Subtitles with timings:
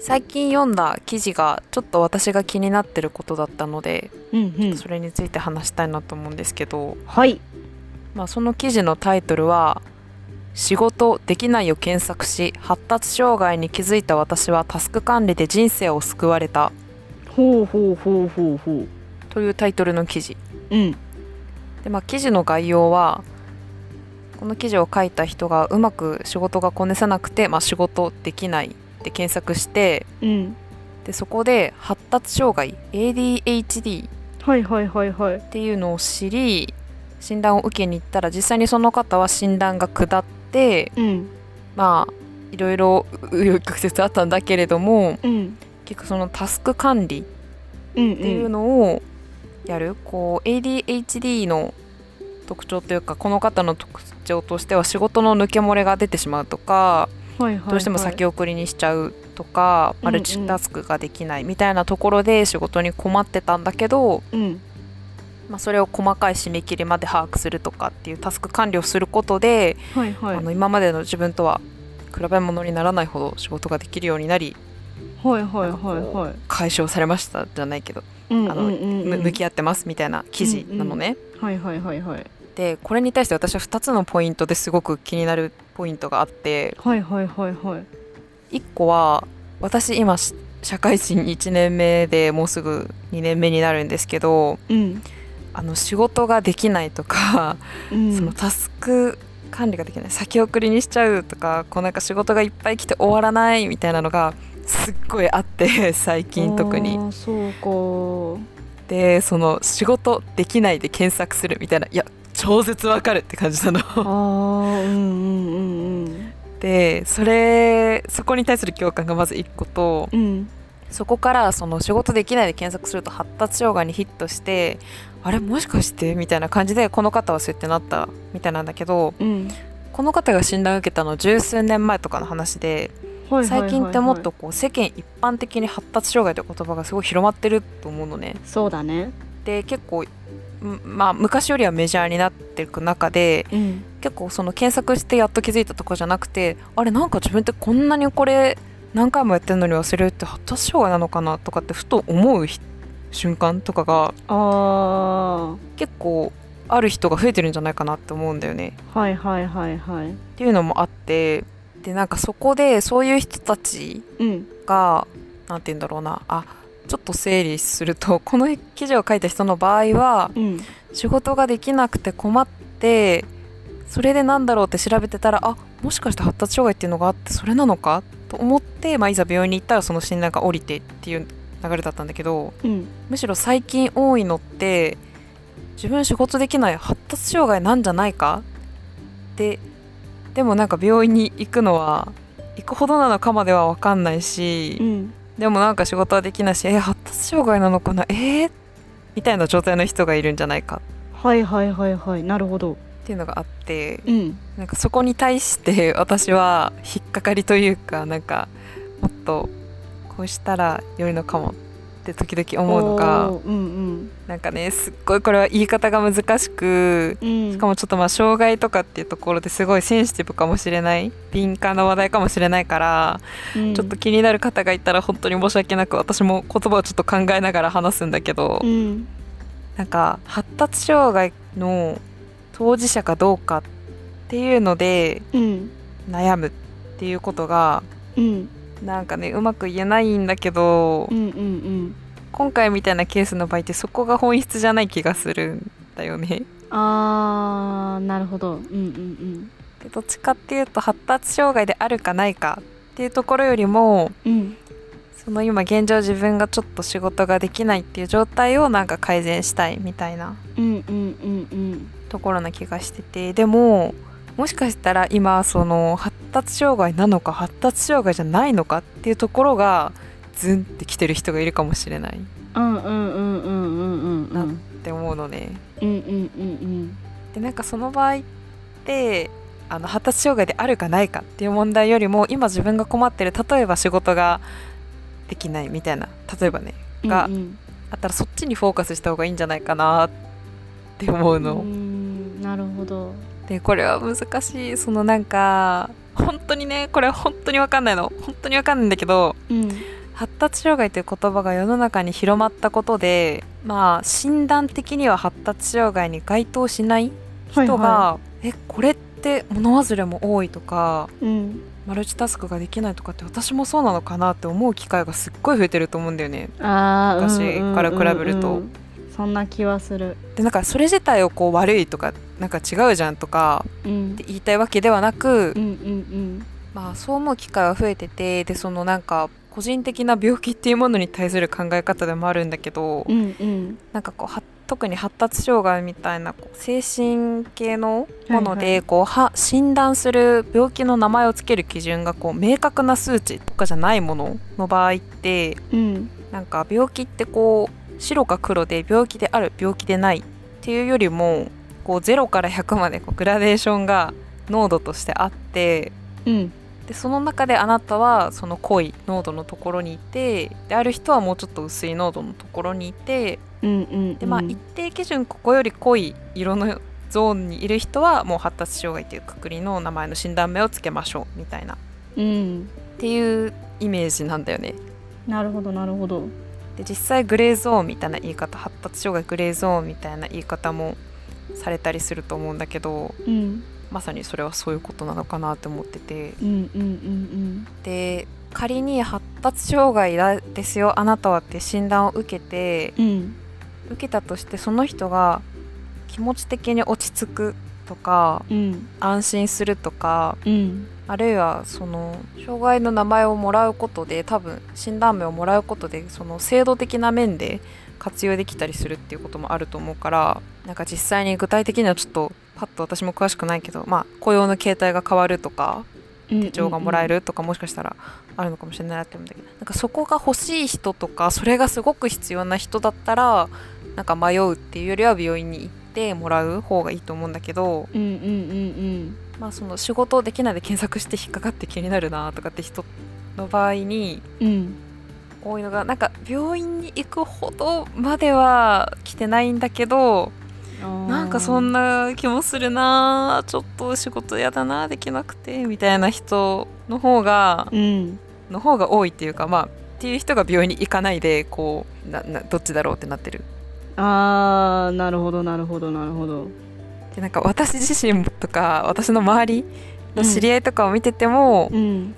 [0.00, 4.76] 最近読んだ記事がちょっと私が気になってることだったのでうんうん。
[4.76, 7.40] それについて話したいなと思うんですけど、はい。
[8.14, 9.82] まあ、その記事のタイトルは
[10.54, 16.72] 「仕事できない」を検索し発達障害に気づいた私はタスク管理で人生を救われた。
[17.36, 18.88] ほうほうほうほうほう。
[19.30, 20.36] というタイトルの記事。
[20.70, 20.96] うん。
[21.84, 23.22] で、まあ、記事の概要は
[24.38, 30.56] この記事を書いた人がうまく仕事がこなせなくて、まあ、仕事できないって検索してうん。
[31.04, 34.08] でそこで発達障害 ADHD
[34.42, 35.36] はいはいはいはい。
[35.36, 36.74] っていうのを知り
[37.20, 41.28] 診断を受けに行ったら実際にその方は診断が下ってうん。
[41.76, 42.12] まあ
[42.52, 47.24] いろいろ紆余曲折あったんだけれどもうん結局そのタスク管理
[47.96, 49.02] うんっていうのを
[49.64, 51.74] やる、こう ADHD の
[52.46, 64.60] 特徴というかこの方の特徴としては仕事の抜け漏れが出てしまうとかどうしても先送りにしちゃうとかマルチタスクができないみたいなところで仕事に困ってたんだけど、うん。
[65.48, 70.36] まあ、それを細かい締め切りまで把握するとかっていうタスク管理をすることで、はいはい。
[70.36, 71.60] あの今までの自分とは
[72.14, 74.56] 比べ物にならないほど仕事ができるようになり
[75.22, 76.34] はいはいはいはい。
[76.48, 81.16] 解消されましたじゃないけど、うんあのむ向き合ってますみたいな記事なのね。
[81.40, 82.26] はいはいはいはい。
[82.56, 87.78] でこれに対して私は2つのポイントですごく気になるポイントがあってはいはいはいは
[88.50, 88.56] い。
[88.56, 89.26] 1個は
[89.60, 95.00] 私今し社会人1年目でもうすぐ2年目になるんですけどうん。
[95.54, 97.56] あの仕事ができないとか、
[97.90, 98.16] うん。
[98.16, 99.18] そのタスク
[99.50, 104.34] 管理ができない先送りにしちゃうとかこうなんか仕事がいっぱい来て終わらないみたいなのが
[104.66, 106.98] すっごいあって 最近特に。
[107.12, 108.40] そうか。
[108.88, 112.04] でその仕事できないで検索するみたいないや
[112.38, 113.80] 超絶わかるって感じなの。
[113.96, 116.32] うんうんうんうん。
[116.60, 120.48] でそれそこに対する共感がまず1個とうん。
[120.90, 124.78] そこからその仕事できないで検索すると発達障害にヒットして
[125.22, 129.50] あれもしかしてみたいな感じでこの方はそうやってなったみたいなんだけどうん。
[129.92, 132.92] この方が診断を受けたの十数年前とかの話で
[133.44, 138.36] 最近ってもっとこう世間一般的に発達障害という言葉がすごい広まってると思うのね。
[138.44, 139.10] そうだね。
[139.44, 140.06] で結構ん
[140.84, 143.84] まあ昔よりはメジャーになっていく中でうん。
[144.00, 148.56] 結構その検索してやっと気づいたとこじゃなくてあれなんか自分ってこんなにこれ
[148.94, 152.60] 何回もやってるのに忘れるって発達障害なのかなとかってふと思うひ
[153.10, 156.32] 瞬間とかがあ結構
[156.68, 158.76] ある人が増えてるんじゃないかなって思うんだよね。
[158.94, 160.10] あはいはいはいはい。
[160.10, 161.44] っていうのもあって
[161.82, 164.46] でなんかそこでそういう人たちうん。
[164.66, 165.06] が
[165.48, 166.22] なんて言うんだろうな。
[166.28, 166.44] あ
[166.88, 170.60] ちょっと整理すると この記事を書いた人の場合はうん。
[170.94, 172.48] 仕事ができなくて困っ
[172.80, 173.24] て
[173.88, 178.02] それでなんだろうって調べてたらあもしかして発達障害っていうのがあってそれなのか？
[178.30, 181.26] と思って、まあ、いざ病院に行ったらその診断が降りてっていう
[181.62, 182.86] 流れだったんだけどうん。
[183.10, 184.96] むしろ最近多いのって
[185.76, 188.42] 自分仕事できない発達障害なんじゃないか？
[189.36, 189.58] で
[190.34, 192.08] でもなんか病院に行くのは
[192.56, 198.50] 行くほどなのかまでは分かんないし、うんでもなんか仕事はできないしえ発達障害なのかなえー、
[199.14, 200.82] みたいな状態の人がいるんじゃないか。
[201.12, 202.22] はいはいはいはい。
[202.22, 202.72] なるほど。
[202.72, 204.38] っていうのがあってうん。
[204.56, 208.48] なんかそこに対して 私は引っかかりというかなんか
[209.00, 209.48] もっと
[210.16, 211.50] こうしたら良いのかも。
[211.50, 211.67] って
[212.14, 217.52] 時々思うのがおーうんなんかねすっごいこれは言い方が難しくうんうん。
[217.52, 221.12] しかもちょっとまあ障害とかっていうところですごいセンシティブかもしれない。
[221.32, 223.20] 敏感な話題かもしれないから、
[223.56, 223.74] うん。
[223.74, 229.06] ちょっと気になる方がいたら本当に申し訳なく私も言葉をちょっと考えながら話すんだけど、うん。
[229.76, 232.00] なんか発達障害の
[232.52, 233.62] 当事者かどうかっ
[234.28, 235.70] ていうのでうん。
[236.10, 236.50] 悩むっ
[236.98, 237.82] ていうことが
[238.16, 238.48] うん
[238.82, 241.94] なんかねうまく言えないんだけど、うんうんうん。
[242.32, 246.42] 今回みたいなケースの場合ってそこが本質じゃない気がするんだよね。
[246.70, 248.56] あーなるほど。
[248.56, 249.50] うんうん
[249.82, 254.56] でどっちかっていうと発達障害であるかないかっていうところよりもうんうん。
[255.24, 261.90] その今現状自分がちょっと仕事ができないっていう状態をなんか改善したいみたいなうんうんうんうん。
[262.08, 263.94] ところな気がしててでも
[264.36, 269.92] もしかしたら今その発達障害なのか発達障害じゃないのかっていうところが
[270.36, 272.20] ズンってきてる人がいるかもしれない。
[272.54, 274.46] うんうんうんうんうんうんなっ
[274.82, 275.50] て思うのね。
[275.80, 276.96] うんうんうん
[277.34, 278.20] でなんかその場合っ
[278.84, 279.30] て
[279.68, 284.40] あの発達障害であるかないかっていう問題よりも今自分が困ってる例えば仕事が
[285.28, 286.08] できないみたいな。
[286.40, 286.74] 例えばね
[287.04, 287.34] うんがうん。
[287.34, 287.58] うん
[287.90, 290.10] あったらそっちにフォーカスした方がいいんじゃないかなっ
[290.98, 291.54] て思ううの。
[291.62, 293.14] んなるほど
[293.48, 294.76] でこれは難しい。
[294.76, 298.12] そのなんか本当にねこれは本当に分かんないの。
[298.20, 299.68] 本当に分かんないんだけどうん。
[300.14, 307.12] 発達障害という言葉が世の中に広まったことでまあ診断的には発達障害に該当しない
[307.50, 311.62] 人が、はえこれって物忘れも多いとかいはいうん。
[311.86, 316.50] マルチタスクができないとかって私もそうなのかなって思う機会がすっごい増えてると思うんだよね。
[316.58, 318.60] 昔から比べると。
[319.16, 320.16] そんな気はする。
[320.36, 324.12] でなんかそれ自体をこう悪いとかなんか違うじゃんとかうん。
[324.12, 325.54] って言いたいわけではなく、
[326.74, 333.78] まあそう思う機会は増えててでそのなんか個人的な病気っていうものに対する考え方でもあるんだけど、うんうんうん。
[333.92, 338.82] なんかこうは特に発達障害みたいなこう精神系のもので、はいはい。
[338.82, 346.10] こうは診断する病気の名前をつける基準がこう明確な数値とかじゃないものの場合ってうん。
[346.30, 350.22] なんか病気ってこう白か黒で病気である病気でないっ
[350.60, 351.50] ていうよりも
[351.88, 354.12] こう0から100までこうグラデーションが
[354.50, 355.90] 濃度としてあって
[356.26, 356.52] うん。
[356.86, 366.78] でその中であなたはその濃い濃度のところにいてである人はもうちょっと薄い濃度のところにいてうんうんでまあ一定基準ここより濃い色の
[367.10, 371.74] ゾーンにいる人はもう発達障害というくくりの名前の診断名をつけましょうみたいな。
[371.74, 371.76] っ
[372.18, 372.68] うん。
[372.98, 374.74] ていうイメージなんだよね。
[375.26, 376.24] なるほどなるほど。
[376.76, 380.96] で実際グレーゾーンみたいな言い方発達障害グレーゾーンみたいな言い方も
[381.58, 383.62] されたりすると思うんだけどうん。
[383.90, 386.34] まさにそれはそういうことなのかなって思ってて。
[386.42, 393.36] うんうんうんで仮に発達障害だですよあなたはって診断を受けてうんうん。
[393.90, 395.42] 受けたとしてその人が
[396.08, 397.54] 気持ち的に落ち着く
[397.86, 398.88] とかうん。
[399.00, 400.86] 安心するとかうん。
[401.06, 407.60] あるいはその障害の名前をもらうことで多分診断名をもらうことでその制度的な面で
[407.98, 415.84] 活用できたりするっていうこともあると思うからなんか実際に具体的にはちょっとパッと私も詳しくないけどまあ雇用の形態が変わるとか
[416.28, 417.96] 手帳がもらえるとかもしかしたら
[418.36, 423.48] あるのかもしれないなって思うんだけどなんかそこが欲しい人とかそれがすごく必要な人だったら
[423.96, 432.84] なんか迷うっていうよりは病院に行ってもらう方がいいと思うんだけどうんうんうんまあその仕事できないで検索して引っかかって気になるなとかって人
[433.36, 434.74] の場合にうんうん
[435.44, 440.32] 多いのがなんか病院に行くほどまでは来てないんだけど
[441.08, 448.18] なんかそんな気もするなちょっと仕事嫌だなできなくてみたいな人の方がうん。
[448.50, 449.68] の方が多いっていうかまあっ
[449.98, 453.44] ていう人が病院に行かないでこうななどっちだろうってなってる。
[453.96, 456.46] あーなるほどなるほどなるほど。
[457.14, 459.64] でなんか私自身とか私の周り
[460.14, 462.14] の知り合いとかを見てても、うん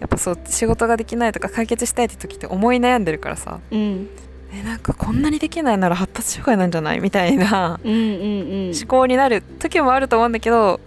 [0.00, 3.60] やっぱそう仕事ができないとか解決したいって時って思い悩んでるからさ。
[3.70, 4.08] うん。
[4.52, 10.78] えなんかこんなにできないなら発達障害なんじゃないみたいなうん思考になる時もあると思うんだけど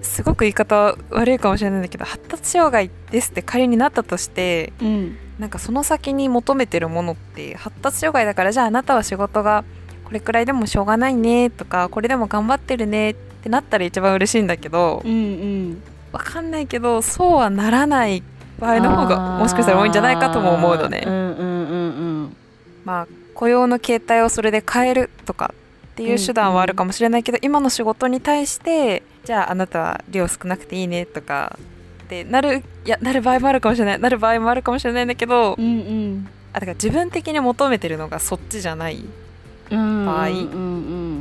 [0.00, 5.16] すごく言い方悪いかもしれないんだけど発達障害ですって仮になったとしてうん。
[5.40, 9.64] なんかその先に求めてるものって発達障害だからじゃああなたは仕事が
[10.04, 15.82] これくらいでもしょうがないねとかこれでも頑張ってるねってなったら一番嬉しいんだけどうんうん。
[16.12, 18.22] わかんないけどそうはならない
[18.58, 21.04] 場合の方がもしかしたら多いんじゃないかとも思うのね。
[21.06, 22.36] うんうんうんうん
[22.84, 25.52] まあ雇用の形態をそれで変えるとか
[25.92, 31.58] っていう手段はあるかもしれないけど、今の仕事に対してじゃああなたは量少なくていいねとか
[32.04, 36.28] ってなるいやなる場合もあるかもしれないなる場合もあるかもしれないんだけど、うんうん。
[36.52, 39.04] あだから自分的に求めてるのがそっちじゃない
[39.70, 40.42] うん場合うんう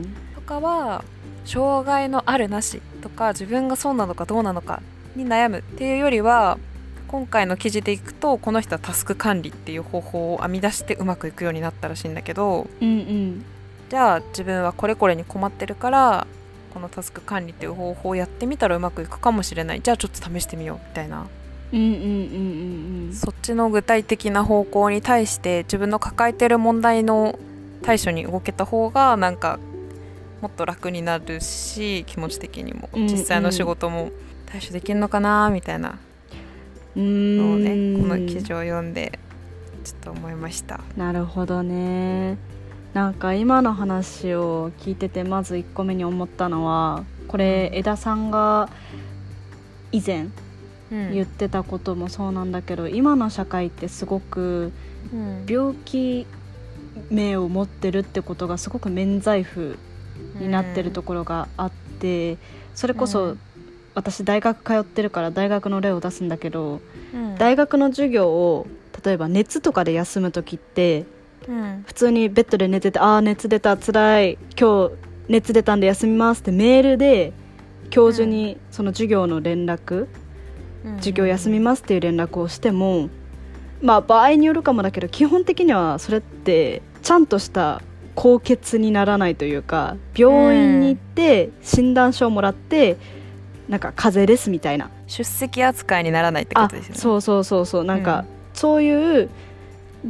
[0.01, 1.03] んとかは
[1.43, 4.81] 障害のあるなしとか自分がそうなのかどうなのか
[5.15, 6.57] に悩むっていうよりは
[7.07, 13.45] 今回の記事でいくとこの人はタスク管理っていう方法を編み出してうまくいくようになったらしいんだけどうんうん。
[13.89, 16.27] じゃあ自分はこれこれに困ってるから
[16.73, 19.81] このタスク管理っていう方法をやってみたらうまくいくかもしれない。
[19.81, 21.27] じゃあちょっと試してみようみたいな。
[21.71, 27.39] うんうんうんうんそっちの具体的な方向に対して自分の抱えてる問題の
[27.81, 29.59] 対処に動けた方がなんか
[30.41, 32.89] もっと楽になるし気持ち的にも。
[32.93, 34.11] 実際の仕事も
[34.47, 35.91] 対処できるのかなみたいな。
[35.91, 36.14] うん
[36.95, 39.19] のをねうんこの記事を読んで
[39.83, 40.81] ちょっと思いました。
[40.97, 42.37] なるほどね。
[42.93, 48.69] なんか今の話を聞いててまず1個目に思ったのはこれ枝さんが
[49.91, 50.27] 以前
[50.91, 51.13] うん。
[51.13, 54.71] 言ってたこともそうなんだけど、今の社会ってすごく
[55.13, 55.45] うん。
[55.47, 56.27] 病気
[57.09, 59.77] 名を持ってるってことがすごく免罪符
[60.39, 62.37] になってるところがあって
[62.73, 63.39] それこそ、うん
[63.95, 66.81] 私大学通ってるから大学の例を出すんだけど
[67.13, 67.35] うん。
[67.35, 68.67] 大学の授業を
[69.03, 71.05] 例えば熱とかで休む時って
[71.47, 71.83] うん。
[71.87, 74.91] 普通にベッドで寝てて「ああ熱出た辛い今日
[75.27, 77.33] 熱出たんで休みます」ってメールで
[77.89, 80.07] 教授にその授業の連絡、
[80.97, 83.09] 授業休みますっていう連絡をしても
[83.81, 87.81] まあ場合によるかもだけど基本的にはそれってちゃんとした
[88.15, 92.97] 高血にならないというか病院に行って診断書をもらって
[93.69, 94.89] なんか風邪ですみたいな。
[95.07, 96.99] 出席扱いにならないってことですよね。
[96.99, 97.83] そうそうそうそう。
[97.83, 99.29] なんか、そういう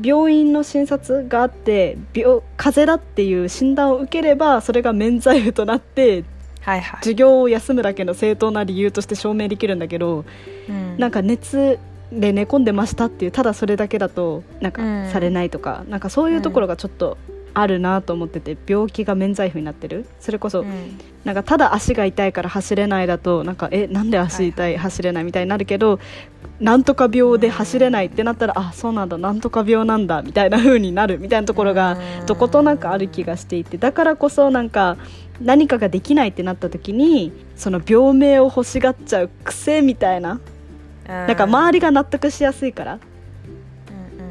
[0.01, 6.23] 病院の診察があって病風邪だっていう診断を受ければそれが免罪符となって
[6.61, 6.99] はいはい。
[6.99, 10.25] 授業を休むだけの正当な理由として証明できるんだけど、
[10.67, 10.97] うん。
[10.97, 11.77] なんか熱
[12.11, 15.09] で寝込んでましたっていうただそれだけだとなんかうん。
[15.11, 17.17] されないとか、なんかそういうところがちょっと
[17.55, 20.05] あるなと思ってて病気が免罪符になってる。
[20.19, 20.99] それこそ、うん。
[21.23, 25.99] なんかただ足が痛いから走れないだとなんかえなんで足痛い、はい走れないみたいになるけど
[26.59, 32.25] なんとか病で走れないってなったら、あそうなんだなんとか病なんだみたいな風になるみたいなところがうん。
[32.27, 34.97] どことなくある気がしていてだからこそなんか
[35.41, 40.39] 何かができないってなった時にその病名を欲しがっちゃう癖みたいな
[41.07, 42.99] なんか周りが納得しやすいからっ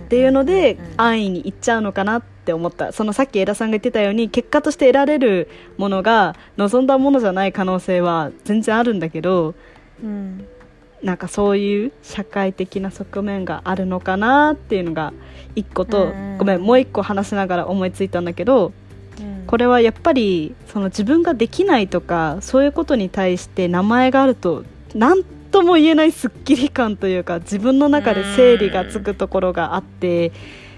[0.08, 2.92] ていうので安易にいっちゃうのかなって思った。
[2.92, 9.54] そのさっき枝さんが言ってたように結果として得られるものが望んだものじゃない可能性は全然あるんだけど
[10.02, 10.46] うん。
[11.02, 15.12] なんかそういう社会的な側面があるのかなっていうのが
[15.54, 18.72] 一個とうんごめんもう一個話しながら思いついたんだけど
[19.20, 19.44] うん。
[19.46, 25.24] これはやっぱりその自分ができないとかそういうことに対して名前があると何
[25.54, 30.32] とも言えないすっきり感というか自分の中で整理がつくところがあって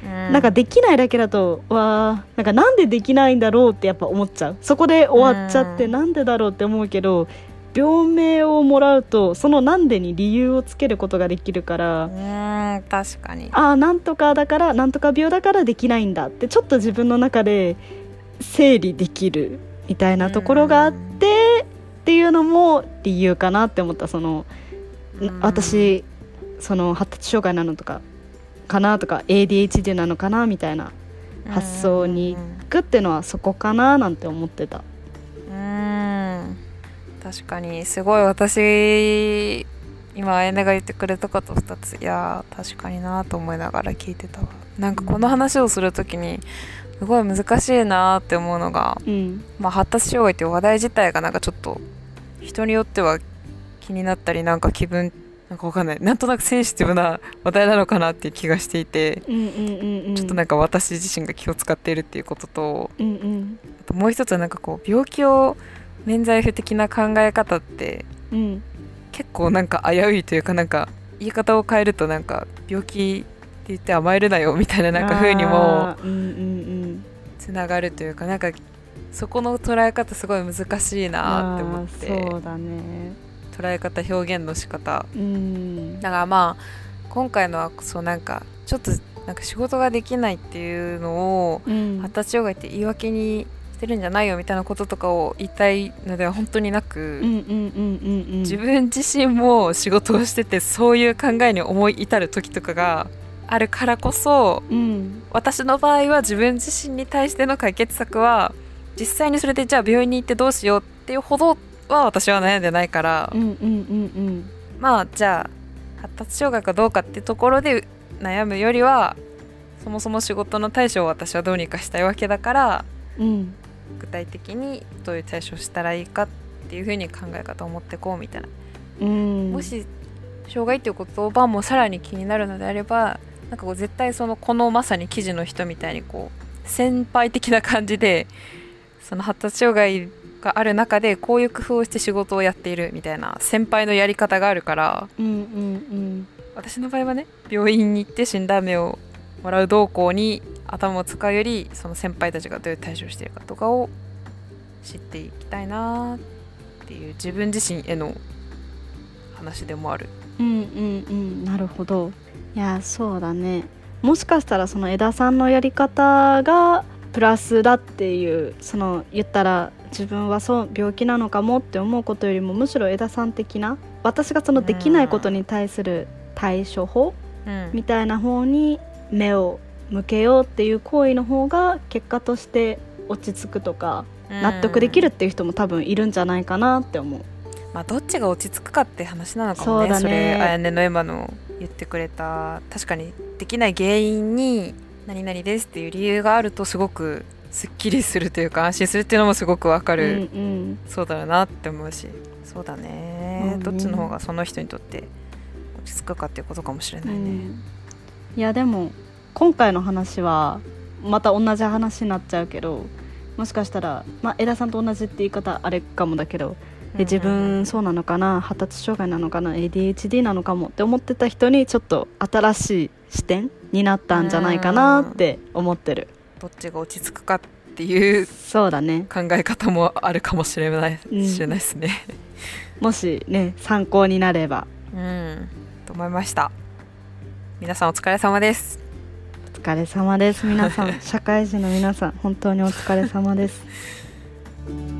[0.06, 4.56] なんかできないだけだとわーなんかなんでできないんだろうってやっぱ思っちゃう。
[4.60, 5.90] そこで終わっちゃってうん。
[5.90, 7.28] なんでだろうって思うけど
[7.74, 13.48] 病名をもらうとそのなんでに理由をつけることができるからうん確かに。
[13.52, 17.76] ああなんとかだからなんとか病だからできないんだってちょっと自分の中で
[18.40, 19.58] 整理できる
[19.88, 21.66] みたいなところがあって
[22.00, 24.08] っていうのも理由かなって思った。
[24.08, 24.46] その
[25.20, 25.40] うん。
[25.40, 26.02] 私
[26.60, 28.00] その発達障害なのとか
[28.66, 30.92] かなとか ADHD なのかなみたいな
[31.48, 34.82] 発想にうん行くっていうのはそこかななんて思ってた。
[35.48, 36.56] うん
[37.22, 39.64] 確かにすごい私
[40.14, 46.40] 今あやねが言ってくれたこと2ついやー確かになと思いながら聞いてたわなんかこの話をするときに
[46.98, 51.80] すごい難しいなって思うのが、うんまあ、発達障害っていう話題自体がなんかちょっと
[52.40, 53.18] 人によっては
[53.80, 55.12] 気になったりなんか気分
[55.48, 56.00] なんかわかんない。
[56.00, 59.22] なんとなくセンシティブな話題なのかなっていう気がしていて。
[59.28, 60.14] うんうんうんうん。
[60.16, 63.58] ちょっとなんか私自身が気を使っているっていうこととうんうん。
[63.82, 65.56] あともう一つはなんかこう病気を
[66.04, 68.62] 免罪符的な考え方ってうん
[69.12, 70.88] 結構なんか危ういというかなんか
[71.18, 75.96] 言い方を変えるとなんか病気って言って甘えるなよみたいななんか風にも
[77.38, 78.50] つながるというかなんか
[79.12, 82.06] そこの捉え方すごい難しいうんなって思って。
[82.30, 83.25] そうだね
[83.56, 85.06] 捉え方表現の仕方。
[85.14, 86.00] うん。
[86.00, 86.62] だからまあ
[87.08, 88.90] 今回のはそうなんかちょっと
[89.26, 91.98] なんか仕事ができないっていうのをうん。
[92.00, 93.46] 発達障害って言い訳に
[93.76, 103.06] してるんじゃないよみたいなこととかを言いたいのでは本当になく、自分自身も仕事をしててそういう考えに思い至る時とかが
[103.46, 105.22] あるからこそうん。
[105.30, 108.54] 私の場合は自分自身に対しての解決策は
[108.98, 111.58] 実際にそれでじゃあ病院に行ってどうしようっていうほど
[111.94, 117.86] は私は悩んでないから、うんうんうんまあじゃあ発達障害かどうかってところで
[118.20, 119.16] 悩むよりは
[119.82, 122.84] そもそも仕事の対処を私はどうにかしたいわけだから
[123.18, 123.54] うんうん
[124.00, 126.28] 具体的にどういう対処をしたらいいかっ
[126.68, 128.48] ていうふうに考え方を持ってこうみたいな、
[129.00, 129.52] うん。
[129.52, 129.86] もし
[130.48, 136.30] 障害っていう言葉もさらに気になるのであればなんかこう絶対そのこのまさに記事の人みたいにこ
[136.64, 138.26] う先輩的な感じで
[139.02, 140.08] その発達障害
[140.40, 148.98] がある中でこういう工夫をして仕事をやっているみたいな先輩のやり方があるからうんうん私の場合はね病院に行って診断名を
[149.42, 153.88] もらう動向に頭を使うよりその先輩たちがどういう対処をしているかとかを
[154.82, 158.14] 知っていきたいなっていう自分自身への
[159.34, 160.08] 話でもある。
[160.38, 162.12] うんうんうんなるほど
[162.54, 163.64] いやそうだね
[164.02, 177.14] もしかしたらその枝さんのやり方がプラスだっていうその言ったら自分はそう病気なのかもって思うことよりもむしろ枝さん的な私がそのできないことに対する対処法
[177.46, 177.70] うん。
[177.72, 178.78] みたいな方に
[179.10, 182.78] 目を向けようっていう行為の方が結果として
[183.08, 187.20] 落ち着くとか納得できるっていう人も多分いるんじゃないかなって思う。
[187.72, 190.10] まあ、どっちが落ち着くかって話なのかもねそね。
[190.10, 194.74] れあやねの今の言ってくれた確かにできない原因に
[195.06, 197.24] 何々ですっていう理由があるとすごく
[197.56, 200.78] すっきりするというか安心するっていうのもすごくわかうんる、うん。
[200.86, 202.06] そうだよなって思うし。
[202.44, 205.04] そうだね、うんどっちの方がその人にとって
[205.78, 207.62] 落ち着くかっていうことかもしれないね、うん。
[208.36, 208.92] いやでも
[209.32, 210.60] 今回の話は
[211.02, 212.84] また同じ話になっちゃうけど
[213.38, 216.56] もしかしたら、まあ、枝さんと同じって言い方あれかもだけど
[216.92, 218.42] で自分そうなのかな？
[218.42, 226.08] 発達障害なのかな？ADHD なのかもって思ってた人にちょっと新しい視点になったんじゃないかなって思ってる
[226.40, 227.40] どっちが落ち着くかっ
[227.74, 229.06] ていうそうだね。
[229.12, 231.90] 考え方もあるかもしれない、うんしれないですね。
[232.80, 234.66] もしね参考になれば。
[234.94, 235.48] うん
[235.86, 236.50] と思いました。
[237.60, 238.78] 皆さんお疲れ様です。
[239.54, 240.92] お疲れ様です皆さん。
[241.00, 243.64] 社会人の皆さん本当にお疲れ様です